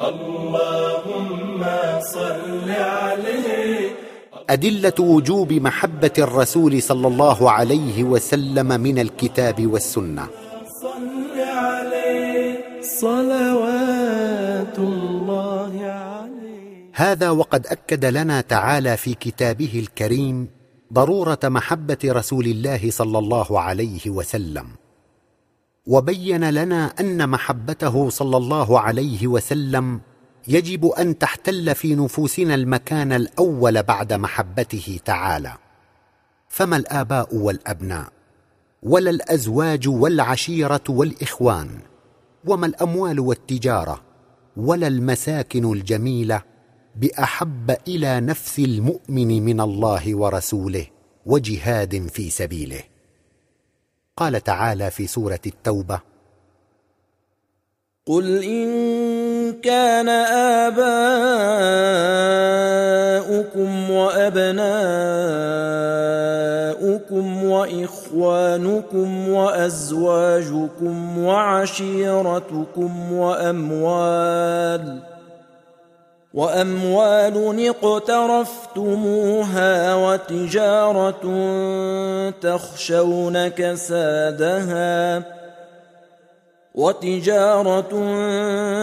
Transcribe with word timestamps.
اللهم 0.00 1.64
صل 2.00 2.70
عليه. 2.70 3.90
أدلة 4.50 4.94
وجوب 5.00 5.52
محبة 5.52 6.12
الرسول 6.18 6.82
صلى 6.82 7.08
الله 7.08 7.50
عليه 7.50 8.04
وسلم 8.04 8.80
من 8.80 8.98
الكتاب 8.98 9.66
والسنة. 9.66 10.26
صل 10.82 11.40
عليه. 11.40 12.64
صلوات 12.82 14.78
الله 14.78 15.72
عليه. 15.84 16.90
هذا 16.94 17.30
وقد 17.30 17.66
أكد 17.66 18.04
لنا 18.04 18.40
تعالى 18.40 18.96
في 18.96 19.14
كتابه 19.14 19.72
الكريم 19.74 20.48
ضرورة 20.92 21.38
محبة 21.44 21.98
رسول 22.04 22.44
الله 22.44 22.90
صلى 22.90 23.18
الله 23.18 23.60
عليه 23.60 24.10
وسلم. 24.10 24.79
وبين 25.86 26.50
لنا 26.50 26.86
أن 27.00 27.28
محبته 27.28 28.08
صلى 28.08 28.36
الله 28.36 28.80
عليه 28.80 29.26
وسلم 29.26 30.00
يجب 30.48 30.86
أن 30.86 31.18
تحتل 31.18 31.74
في 31.74 31.94
نفوسنا 31.94 32.54
المكان 32.54 33.12
الأول 33.12 33.82
بعد 33.82 34.12
محبته 34.12 35.00
تعالى. 35.04 35.52
فما 36.48 36.76
الآباء 36.76 37.36
والأبناء؟ 37.36 38.12
ولا 38.82 39.10
الأزواج 39.10 39.88
والعشيرة 39.88 40.84
والإخوان؟ 40.88 41.68
وما 42.46 42.66
الأموال 42.66 43.20
والتجارة؟ 43.20 44.02
ولا 44.56 44.86
المساكن 44.86 45.72
الجميلة؟ 45.72 46.42
بأحب 46.96 47.76
إلى 47.88 48.20
نفس 48.20 48.58
المؤمن 48.58 49.44
من 49.44 49.60
الله 49.60 50.16
ورسوله 50.16 50.86
وجهاد 51.26 52.06
في 52.08 52.30
سبيله. 52.30 52.89
قال 54.20 54.44
تعالى 54.44 54.90
في 54.90 55.06
سورة 55.06 55.40
التوبة. 55.46 56.00
قل 58.06 58.44
إن 58.44 59.52
كان 59.60 60.08
آباؤكم 60.68 61.10
وأبناؤكم 63.90 65.04
وإخوانكم 67.44 69.28
وأزواجكم 69.28 71.18
وعشيرتكم 71.18 73.12
وأموال 73.12 75.02
وأموال 76.34 77.68
اقترفتموها 77.68 79.14
وتجارة 79.94 81.22
تخشون 82.30 83.48
كسادها 83.48 85.22
وتجارة 86.74 87.92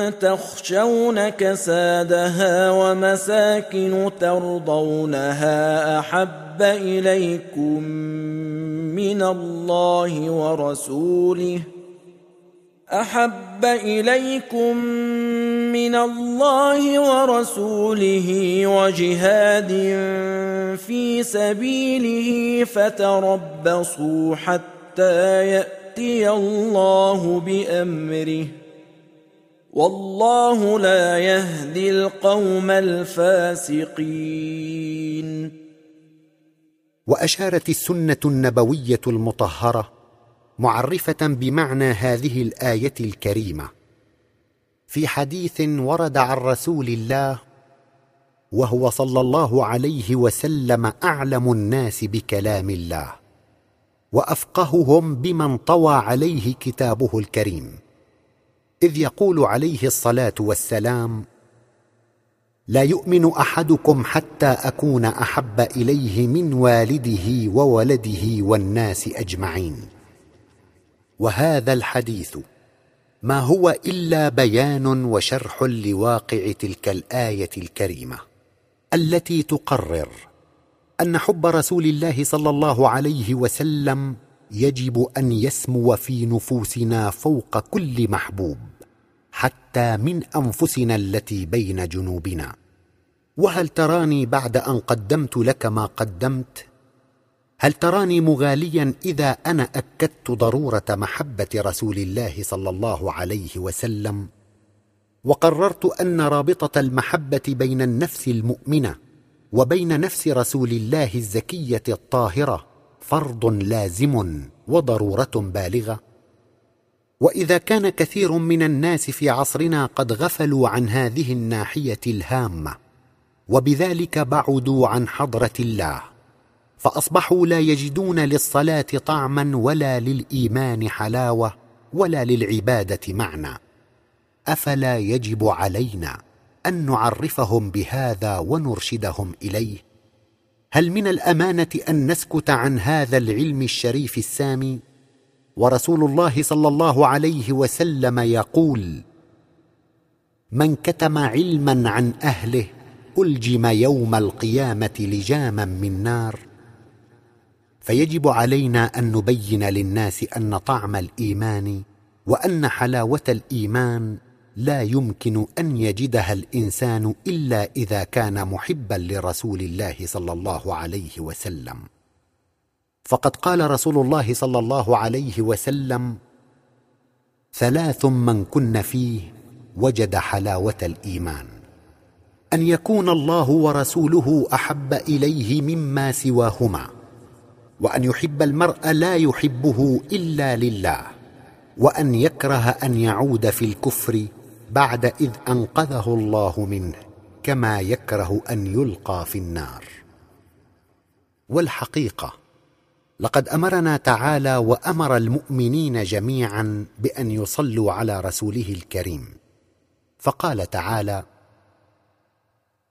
تخشون 0.10 1.30
كسادها 1.30 2.72
ومساكن 2.72 4.12
ترضونها 4.20 6.00
أحب 6.00 6.62
إليكم 6.62 7.84
من 8.96 9.22
الله 9.22 10.32
ورسوله 10.32 11.62
أحب 12.94 13.66
إليكم 13.66 14.78
من 15.76 15.96
الله 15.96 17.00
ورسوله 17.00 18.28
وجهاد 18.68 19.72
في 20.78 21.24
سبيله 21.24 22.64
فتربصوا 22.66 24.36
حتى 24.36 25.48
يأتي 25.48 26.30
الله 26.30 27.40
بأمره. 27.40 28.48
والله 29.74 30.80
لا 30.80 31.18
يهدي 31.18 31.90
القوم 31.90 32.72
الفاسقين. 32.72 33.98
وأشارت 37.08 37.70
السنة 37.70 38.18
النبوية 38.26 39.02
المطهرة 39.08 39.97
معرفة 40.60 41.28
بمعنى 41.28 41.92
هذه 41.92 42.42
الآية 42.42 42.94
الكريمة. 43.00 43.70
في 44.88 45.08
حديث 45.08 45.62
ورد 45.62 46.18
عن 46.18 46.38
رسول 46.38 46.88
الله 46.88 47.40
وهو 48.52 48.90
صلى 48.90 49.22
الله 49.22 49.66
عليه 49.66 50.16
وسلم 50.16 50.94
أعلم 51.04 51.52
الناس 51.52 52.06
بكلام 52.06 52.70
الله 52.70 53.14
وأفقههم 54.12 55.16
بمن 55.16 55.58
طوى 55.58 55.94
عليه 55.94 56.54
كتابه 56.54 57.20
الكريم. 57.20 57.80
إذ 58.84 58.98
يقول 58.98 59.40
عليه 59.40 59.84
الصلاة 59.84 60.34
والسلام 60.40 61.26
لا 62.68 62.82
يؤمن 62.82 63.32
أحدكم 63.32 64.04
حتى 64.06 64.46
أكون 64.46 65.06
أحب 65.06 65.60
إليه 65.60 66.28
من 66.28 66.54
والده 66.54 67.52
وولده 67.52 68.44
والناس 68.44 69.08
أجمعين. 69.08 69.97
وهذا 71.20 71.74
الحديث 71.74 72.38
ما 73.24 73.40
هو 73.40 73.70
إلا 73.86 74.30
بيان 74.30 75.06
وشرح 75.06 75.64
لواقع 75.64 76.52
تلك 76.52 76.90
الآية 76.90 77.50
الكريمة 77.58 78.20
التي 78.94 79.44
تقرر 79.44 80.10
أن 81.02 81.18
حب 81.18 81.46
رسول 81.46 81.86
الله 81.86 82.24
صلى 82.24 82.50
الله 82.50 82.90
عليه 82.90 83.36
وسلم 83.36 84.16
يجب 84.52 85.08
أن 85.18 85.32
يسمو 85.32 85.96
في 85.96 86.26
نفوسنا 86.26 87.10
فوق 87.10 87.60
كل 87.60 88.12
محبوب 88.12 88.58
حتى 89.32 89.98
من 89.98 90.24
أنفسنا 90.36 90.96
التي 90.96 91.46
بين 91.46 91.88
جنوبنا. 91.88 92.56
وهل 93.38 93.68
تراني 93.68 94.26
بعد 94.26 94.58
أن 94.58 94.80
قدمت 94.80 95.38
لك 95.38 95.66
ما 95.66 95.86
قدمت؟ 95.86 96.66
هل 97.60 97.74
تراني 97.74 98.22
مغاليا 98.22 98.94
إذا 99.06 99.32
أنا 99.32 99.64
أكدت 99.64 100.32
ضرورة 100.32 100.84
محبة 100.90 101.48
رسول 101.56 101.98
الله 101.98 102.34
صلى 102.42 102.70
الله 102.70 103.14
عليه 103.14 103.50
وسلم؟ 103.58 104.28
وقررت 105.24 105.86
أن 105.86 106.22
رابطة 106.22 106.80
المحبة 106.80 107.42
بين 107.48 107.82
النفس 107.82 108.28
المؤمنة 108.28 108.96
وبين 109.52 110.00
نفس 110.00 110.28
رسول 110.28 110.70
الله 110.70 111.16
الزكية 111.16 111.84
الطاهرة 111.90 112.66
فرض 113.00 113.46
لازم 113.46 114.42
وضرورة 114.68 115.32
بالغة؟ 115.36 116.00
وإذا 117.20 117.58
كان 117.58 117.90
كثير 117.90 118.32
من 118.32 118.64
الناس 118.64 119.12
في 119.12 119.30
عصرنا 119.30 119.86
قد 119.86 120.14
غفلوا 120.14 120.70
عن 120.70 120.90
هذه 120.90 121.34
الناحية 121.34 122.00
الهامة 122.08 122.76
وبذلك 123.48 124.20
بعدوا 124.20 124.88
عن 124.88 125.08
حضرة 125.08 125.54
الله. 125.60 126.17
فأصبحوا 126.78 127.48
لا 127.48 127.60
يجدون 127.60 128.20
للصلاة 128.20 128.82
طعما 128.82 129.58
ولا 129.58 130.00
للإيمان 130.00 130.90
حلاوة 130.90 131.54
ولا 131.94 132.26
للعبادة 132.26 133.14
معنى. 133.14 133.60
أفلا 134.48 134.98
يجب 134.98 135.48
علينا 135.48 136.22
أن 136.66 136.86
نعرفهم 136.86 137.72
بهذا 137.72 138.38
ونرشدهم 138.38 139.34
إليه؟ 139.42 139.78
هل 140.72 140.92
من 140.92 141.08
الأمانة 141.08 141.70
أن 141.90 142.12
نسكت 142.12 142.50
عن 142.50 142.80
هذا 142.80 143.18
العلم 143.18 143.62
الشريف 143.62 144.18
السامي؟ 144.18 144.80
ورسول 145.58 146.04
الله 146.04 146.44
صلى 146.44 146.68
الله 146.68 147.08
عليه 147.08 147.52
وسلم 147.52 148.20
يقول 148.20 149.02
من 150.52 150.76
كتم 150.76 151.18
علما 151.18 151.90
عن 151.90 152.14
أهله 152.24 152.66
ألجم 153.18 153.66
يوم 153.66 154.16
القيامة 154.16 154.92
لجاما 155.00 155.66
من 155.66 156.04
نار. 156.04 156.47
فيجب 157.88 158.28
علينا 158.28 159.00
أن 159.00 159.12
نبين 159.12 159.64
للناس 159.64 160.26
أن 160.38 160.58
طعم 160.58 160.96
الإيمان 160.96 161.84
وأن 162.26 162.68
حلاوة 162.68 163.22
الإيمان 163.30 164.18
لا 164.56 164.82
يمكن 164.82 165.46
أن 165.60 165.78
يجدها 165.78 166.34
الإنسان 166.34 167.16
إلا 167.28 167.70
إذا 167.78 168.04
كان 168.04 168.48
محبا 168.48 168.96
لرسول 168.96 169.60
الله 169.60 169.96
صلى 170.06 170.32
الله 170.32 170.76
عليه 170.76 171.20
وسلم. 171.20 171.78
فقد 173.06 173.36
قال 173.36 173.72
رسول 173.72 173.98
الله 173.98 174.34
صلى 174.34 174.60
الله 174.60 174.98
عليه 174.98 175.42
وسلم 175.42 176.18
ثلاث 177.54 178.06
من 178.06 178.46
كن 178.46 178.82
فيه 178.82 179.22
وجد 179.78 180.16
حلاوة 180.16 180.78
الإيمان. 180.84 181.48
أن 182.54 182.62
يكون 182.68 183.10
الله 183.10 183.50
ورسوله 183.50 184.48
أحب 184.54 184.94
إليه 184.94 185.62
مما 185.62 186.12
سواهما. 186.12 186.97
وأن 187.82 188.04
يحب 188.04 188.42
المرء 188.42 188.92
لا 188.92 189.16
يحبه 189.16 190.02
إلا 190.12 190.56
لله 190.56 191.02
وأن 191.78 192.16
يكره 192.16 192.70
أن 192.70 192.98
يعود 192.98 193.50
في 193.50 193.66
الكفر 193.66 194.26
بعد 194.72 195.06
إذ 195.06 195.30
أنقذه 195.48 196.14
الله 196.14 196.66
منه 196.66 196.96
كما 197.44 197.80
يكره 197.80 198.42
أن 198.50 198.68
يلقى 198.68 199.26
في 199.26 199.38
النار. 199.38 199.86
والحقيقة 201.50 202.34
لقد 203.20 203.50
أمرنا 203.50 203.98
تعالى 203.98 204.58
وأمر 204.58 205.18
المؤمنين 205.18 206.04
جميعا 206.04 206.86
بأن 207.00 207.32
يصلوا 207.32 207.92
على 207.92 208.22
رسوله 208.22 208.70
الكريم 208.70 209.28
فقال 210.20 210.70
تعالى 210.70 211.24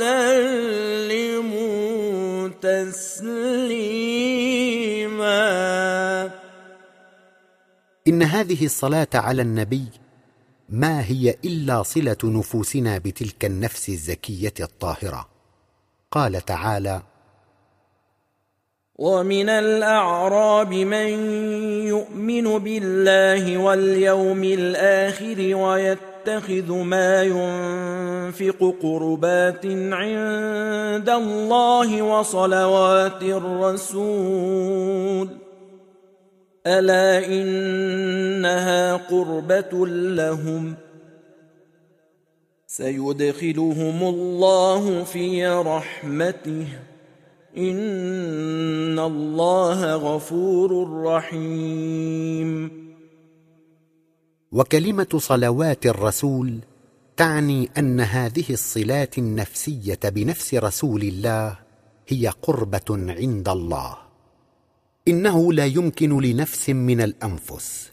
وسلموا 0.00 1.68
تسليما. 2.48 3.42
إن 8.08 8.22
هذه 8.22 8.64
الصلاة 8.64 9.08
على 9.14 9.42
النبي 9.42 9.84
ما 10.68 11.04
هي 11.04 11.36
إلا 11.44 11.82
صلة 11.82 12.16
نفوسنا 12.24 12.98
بتلك 12.98 13.44
النفس 13.44 13.88
الزكية 13.88 14.54
الطاهرة. 14.60 15.28
قال 16.10 16.44
تعالى 16.44 17.02
ومن 18.96 19.48
الأعراب 19.48 20.74
من 20.74 21.08
يؤمن 21.86 22.58
بالله 22.58 23.58
واليوم 23.58 24.44
الآخر 24.44 25.54
ويتخذ 26.28 26.72
ما 26.72 27.22
ينفق 27.22 28.74
قربات 28.82 29.66
عند 29.66 31.08
الله 31.08 32.02
وصلوات 32.02 33.22
الرسول. 33.22 35.28
ألا 36.66 37.26
إنها 37.26 38.96
قربة 38.96 39.86
لهم. 39.86 40.74
سيدخلهم 42.66 44.02
الله 44.02 45.04
في 45.04 45.46
رحمته. 45.46 46.66
إن 47.56 48.98
الله 48.98 49.94
غفور 49.94 51.02
رحيم. 51.04 52.81
وكلمة 54.52 55.08
صلوات 55.16 55.86
الرسول 55.86 56.58
تعني 57.16 57.70
أن 57.78 58.00
هذه 58.00 58.44
الصلات 58.50 59.18
النفسية 59.18 59.98
بنفس 60.04 60.54
رسول 60.54 61.02
الله 61.02 61.58
هي 62.08 62.28
قربة 62.28 62.84
عند 62.90 63.48
الله. 63.48 63.96
إنه 65.08 65.52
لا 65.52 65.66
يمكن 65.66 66.20
لنفس 66.20 66.70
من 66.70 67.00
الأنفس 67.00 67.90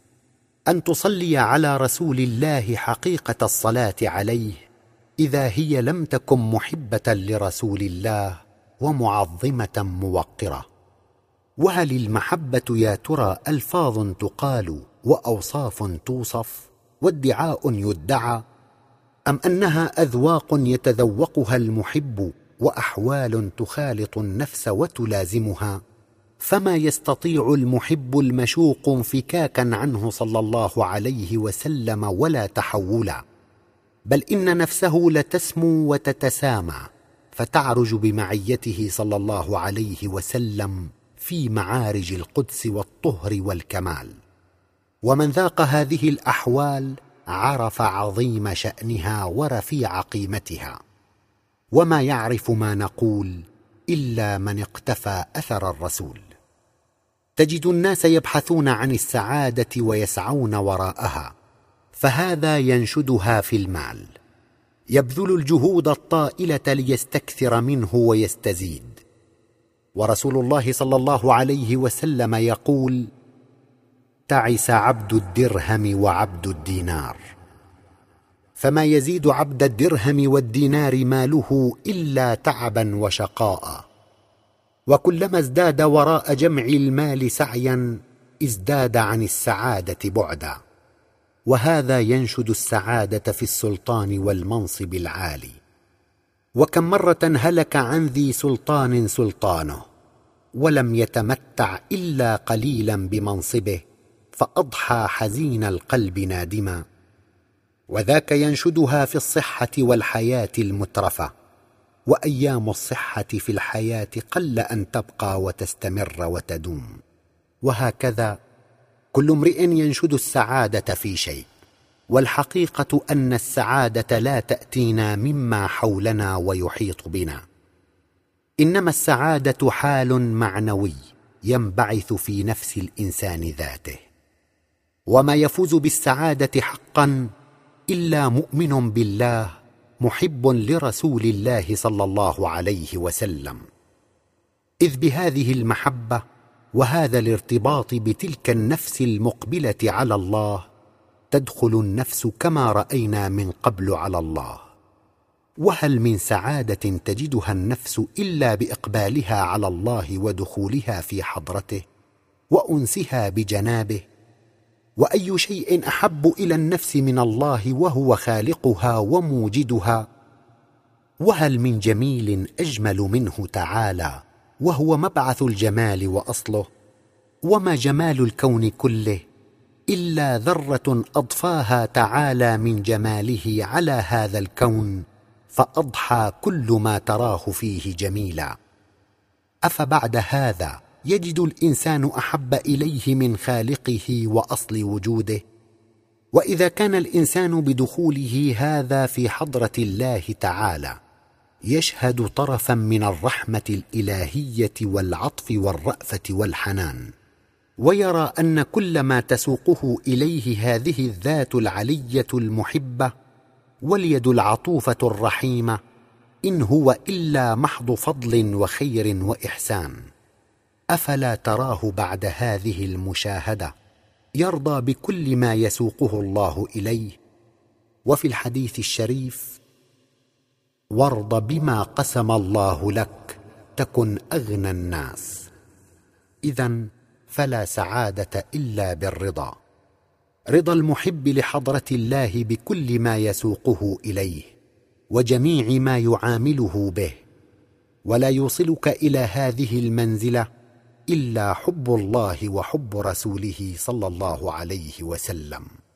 أن 0.68 0.84
تصلي 0.84 1.38
على 1.38 1.78
رسول 1.78 2.20
الله 2.20 2.76
حقيقة 2.76 3.46
الصلاة 3.46 3.96
عليه 4.02 4.54
إذا 5.20 5.48
هي 5.48 5.82
لم 5.82 6.06
تكن 6.06 6.40
محبة 6.40 7.02
لرسول 7.08 7.82
الله 7.82 8.42
ومعظمة 8.80 9.78
موقرة. 9.78 10.66
وهل 11.58 11.92
المحبة 11.92 12.62
يا 12.70 12.96
ترى 12.96 13.38
ألفاظ 13.48 14.12
تقال 14.14 14.82
وأوصاف 15.04 15.98
توصف 16.06 16.70
وادعاء 17.02 17.72
يدعى 17.72 18.44
أم 19.28 19.40
أنها 19.46 20.02
أذواق 20.02 20.48
يتذوقها 20.52 21.56
المحب 21.56 22.32
وأحوال 22.60 23.56
تخالط 23.58 24.18
النفس 24.18 24.68
وتلازمها؟ 24.68 25.82
فما 26.40 26.76
يستطيع 26.76 27.54
المحب 27.54 28.20
المشوق 28.20 28.90
انفكاكا 28.90 29.76
عنه 29.76 30.10
صلى 30.10 30.40
الله 30.40 30.86
عليه 30.86 31.38
وسلم 31.38 32.04
ولا 32.04 32.46
تحولا؟ 32.46 33.24
بل 34.06 34.24
إن 34.32 34.58
نفسه 34.58 35.08
لتسمو 35.12 35.94
وتتسامى 35.94 36.80
فتعرج 37.32 37.96
بمعيته 37.96 38.88
صلى 38.92 39.16
الله 39.16 39.60
عليه 39.60 40.08
وسلم 40.08 40.90
في 41.18 41.50
معارج 41.50 42.14
القدس 42.14 42.66
والطهر 42.66 43.38
والكمال. 43.42 44.10
ومن 45.04 45.30
ذاق 45.30 45.62
هذه 45.62 46.10
الأحوال 46.10 46.96
عرف 47.28 47.82
عظيم 47.82 48.54
شأنها 48.54 49.26
ورفيع 49.26 50.02
قيمتها. 50.02 50.80
وما 51.72 52.02
يعرف 52.02 52.52
ما 52.52 52.76
نقول 52.76 53.44
إلا 53.90 54.38
من 54.38 54.60
اقتفى 54.60 55.24
أثر 55.36 55.70
الرسول. 55.70 56.22
تجد 57.36 57.66
الناس 57.66 58.06
يبحثون 58.06 58.68
عن 58.68 58.92
السعادة 58.92 59.82
ويسعون 59.82 60.56
وراءها 60.56 61.36
فهذا 61.92 62.58
ينشدها 62.58 63.42
في 63.42 63.56
المال. 63.56 64.08
يبذل 64.90 65.36
الجهود 65.36 65.88
الطائلة 65.88 66.60
ليستكثر 66.68 67.62
منه 67.62 67.96
ويستزيد. 67.96 69.00
ورسول 69.96 70.38
الله 70.38 70.72
صلى 70.72 70.96
الله 70.96 71.34
عليه 71.34 71.78
وسلم 71.78 72.36
يقول 72.36 73.08
تعس 74.30 74.70
عبد 74.70 75.14
الدرهم 75.14 76.02
وعبد 76.02 76.48
الدينار. 76.48 77.18
فما 78.56 78.84
يزيد 78.84 79.28
عبد 79.28 79.64
الدرهم 79.64 80.32
والدينار 80.32 81.06
ماله 81.06 81.78
إلا 81.88 82.36
تعبا 82.36 82.96
وشقاء. 82.96 83.86
وكلما 84.88 85.40
ازداد 85.40 85.82
وراء 85.82 86.34
جمع 86.34 86.62
المال 86.62 87.32
سعيا 87.32 88.00
ازداد 88.44 88.98
عن 88.98 89.24
السعادة 89.24 89.98
بعدا. 90.06 90.56
وهذا 91.46 92.00
ينشد 92.00 92.50
السعادة 92.50 93.32
في 93.32 93.44
السلطان 93.44 94.20
والمنصب 94.20 94.94
العالي. 94.94 95.52
وكم 96.56 96.84
مرة 96.84 97.20
هلك 97.24 97.76
عن 97.76 98.06
ذي 98.06 98.34
سلطان 98.34 99.08
سلطانه 99.08 99.82
ولم 100.54 100.96
يتمتع 100.96 101.80
إلا 101.92 102.36
قليلا 102.36 103.08
بمنصبه 103.08 103.89
فأضحى 104.40 105.06
حزين 105.10 105.64
القلب 105.64 106.20
نادما 106.20 106.84
وذاك 107.90 108.32
ينشدها 108.32 109.06
في 109.06 109.16
الصحة 109.16 109.72
والحياة 109.78 110.50
المترفة 110.58 111.32
وأيام 112.08 112.70
الصحة 112.70 113.24
في 113.24 113.52
الحياة 113.52 114.08
قل 114.32 114.60
أن 114.60 114.92
تبقى 114.92 115.42
وتستمر 115.42 116.16
وتدوم. 116.20 117.00
وهكذا 117.62 118.40
كل 119.12 119.32
امرئ 119.32 119.64
ينشد 119.64 120.14
السعادة 120.14 120.96
في 120.96 121.18
شيء 121.18 121.46
والحقيقة 122.10 123.02
أن 123.12 123.34
السعادة 123.34 124.20
لا 124.20 124.40
تأتينا 124.40 125.16
مما 125.16 125.68
حولنا 125.68 126.36
ويحيط 126.36 127.08
بنا. 127.08 127.42
إنما 128.60 128.90
السعادة 128.90 129.72
حال 129.72 130.22
معنوي 130.22 130.94
ينبعث 131.44 132.14
في 132.14 132.44
نفس 132.44 132.78
الإنسان 132.78 133.42
ذاته. 133.42 134.09
وما 135.10 135.36
يفوز 135.36 135.76
بالسعادة 135.76 136.62
حقا 136.62 137.30
إلا 137.90 138.30
مؤمن 138.30 138.92
بالله 138.92 139.50
محب 140.02 140.48
لرسول 140.48 141.22
الله 141.22 141.76
صلى 141.76 142.04
الله 142.04 142.50
عليه 142.50 142.98
وسلم. 142.98 143.58
إذ 144.82 144.98
بهذه 144.98 145.54
المحبة 145.54 146.22
وهذا 146.74 147.20
الارتباط 147.20 147.96
بتلك 147.96 148.50
النفس 148.50 149.02
المقبلة 149.02 149.76
على 149.84 150.16
الله 150.16 150.66
تدخل 151.32 151.74
النفس 151.80 152.28
كما 152.40 152.72
رأينا 152.72 153.30
من 153.30 153.52
قبل 153.52 153.94
على 153.94 154.20
الله. 154.20 154.60
وهل 155.58 156.00
من 156.00 156.18
سعادة 156.18 156.98
تجدها 156.98 157.52
النفس 157.52 158.02
إلا 158.20 158.56
بإقبالها 158.56 159.42
على 159.42 159.68
الله 159.68 160.18
ودخولها 160.18 161.02
في 161.02 161.24
حضرته 161.24 161.82
وأنسها 162.50 163.30
بجنابه؟ 163.30 164.09
وأي 165.00 165.38
شيء 165.38 165.88
أحب 165.88 166.34
إلى 166.40 166.56
النفس 166.56 166.96
من 166.96 167.20
الله 167.20 167.74
وهو 167.74 168.16
خالقها 168.16 168.98
وموجدها 168.98 170.08
وهل 171.20 171.60
من 171.60 171.80
جميل 171.80 172.52
أجمل 172.60 172.98
منه 172.98 173.48
تعالى 173.54 174.22
وهو 174.62 174.98
مبعث 174.98 175.42
الجمال 175.42 176.08
وأصله 176.08 176.66
وما 177.44 177.76
جمال 177.76 178.22
الكون 178.22 178.70
كله 178.70 179.20
إلا 179.90 180.38
ذرة 180.38 181.04
أضفاها 181.16 181.86
تعالى 181.86 182.58
من 182.58 182.82
جماله 182.82 183.60
على 183.60 183.92
هذا 183.92 184.40
الكون 184.40 185.04
فأضحى 185.50 186.32
كل 186.42 186.78
ما 186.82 186.98
تراه 186.98 187.38
فيه 187.38 187.96
جميلا. 187.96 188.58
أفبعد 189.64 190.24
هذا 190.30 190.89
يجد 191.10 191.40
الإنسان 191.40 192.06
أحب 192.06 192.54
إليه 192.54 193.16
من 193.16 193.38
خالقه 193.38 194.28
وأصل 194.28 194.84
وجوده. 194.84 195.42
وإذا 196.34 196.68
كان 196.68 196.96
الإنسان 196.96 197.62
بدخوله 197.62 198.56
هذا 198.58 199.06
في 199.06 199.30
حضرة 199.30 199.72
الله 199.78 200.24
تعالى 200.40 201.00
يشهد 201.64 202.28
طرفا 202.28 202.74
من 202.74 203.04
الرحمة 203.04 203.62
الإلهية 203.70 204.74
والعطف 204.82 205.46
والرأفة 205.52 206.20
والحنان. 206.30 207.12
ويرى 207.78 208.32
أن 208.40 208.62
كل 208.62 209.00
ما 209.00 209.20
تسوقه 209.20 209.98
إليه 210.08 210.76
هذه 210.76 211.06
الذات 211.06 211.56
العلية 211.56 212.28
المحبة 212.34 213.12
واليد 213.82 214.28
العطوفة 214.28 214.98
الرحيمة 215.04 215.80
إن 216.46 216.62
هو 216.62 216.98
إلا 217.10 217.56
محض 217.56 217.92
فضل 217.92 218.56
وخير 218.56 219.24
وإحسان. 219.24 219.94
أفلا 220.90 221.36
تراه 221.36 221.92
بعد 221.98 222.26
هذه 222.38 222.86
المشاهدة؟ 222.86 223.76
يرضى 224.36 224.82
بكل 224.82 225.36
ما 225.36 225.54
يسوقه 225.54 226.20
الله 226.20 226.68
إليه. 226.76 227.12
وفي 228.06 228.28
الحديث 228.28 228.80
الشريف 228.80 229.60
وارض 230.90 231.48
بما 231.48 231.84
قسم 231.84 232.32
الله 232.32 232.92
لك 232.92 233.40
تكن 233.78 234.18
أغنى 234.34 234.72
الناس. 234.72 235.50
اذا 236.44 236.72
فلا 237.28 237.66
سعادة 237.66 238.46
إلا 238.56 238.94
بالرضا. 238.94 239.56
رضا 240.50 240.74
المحب 240.74 241.28
لحضرة 241.28 241.86
الله 241.92 242.44
بكل 242.44 243.00
ما 243.00 243.18
يسوقه 243.18 243.98
إليه 244.06 244.44
وجميع 245.10 245.80
ما 245.80 245.98
يعامله 245.98 246.92
به. 246.92 247.14
ولا 248.06 248.30
يوصلك 248.30 248.88
إلى 248.88 249.20
هذه 249.20 249.80
المنزلة 249.80 250.59
إلا 251.10 251.54
حب 251.54 251.96
الله 251.96 252.50
وحب 252.50 252.98
رسوله 252.98 253.74
صلى 253.78 254.08
الله 254.08 254.54
عليه 254.54 255.04
وسلم. 255.04 255.89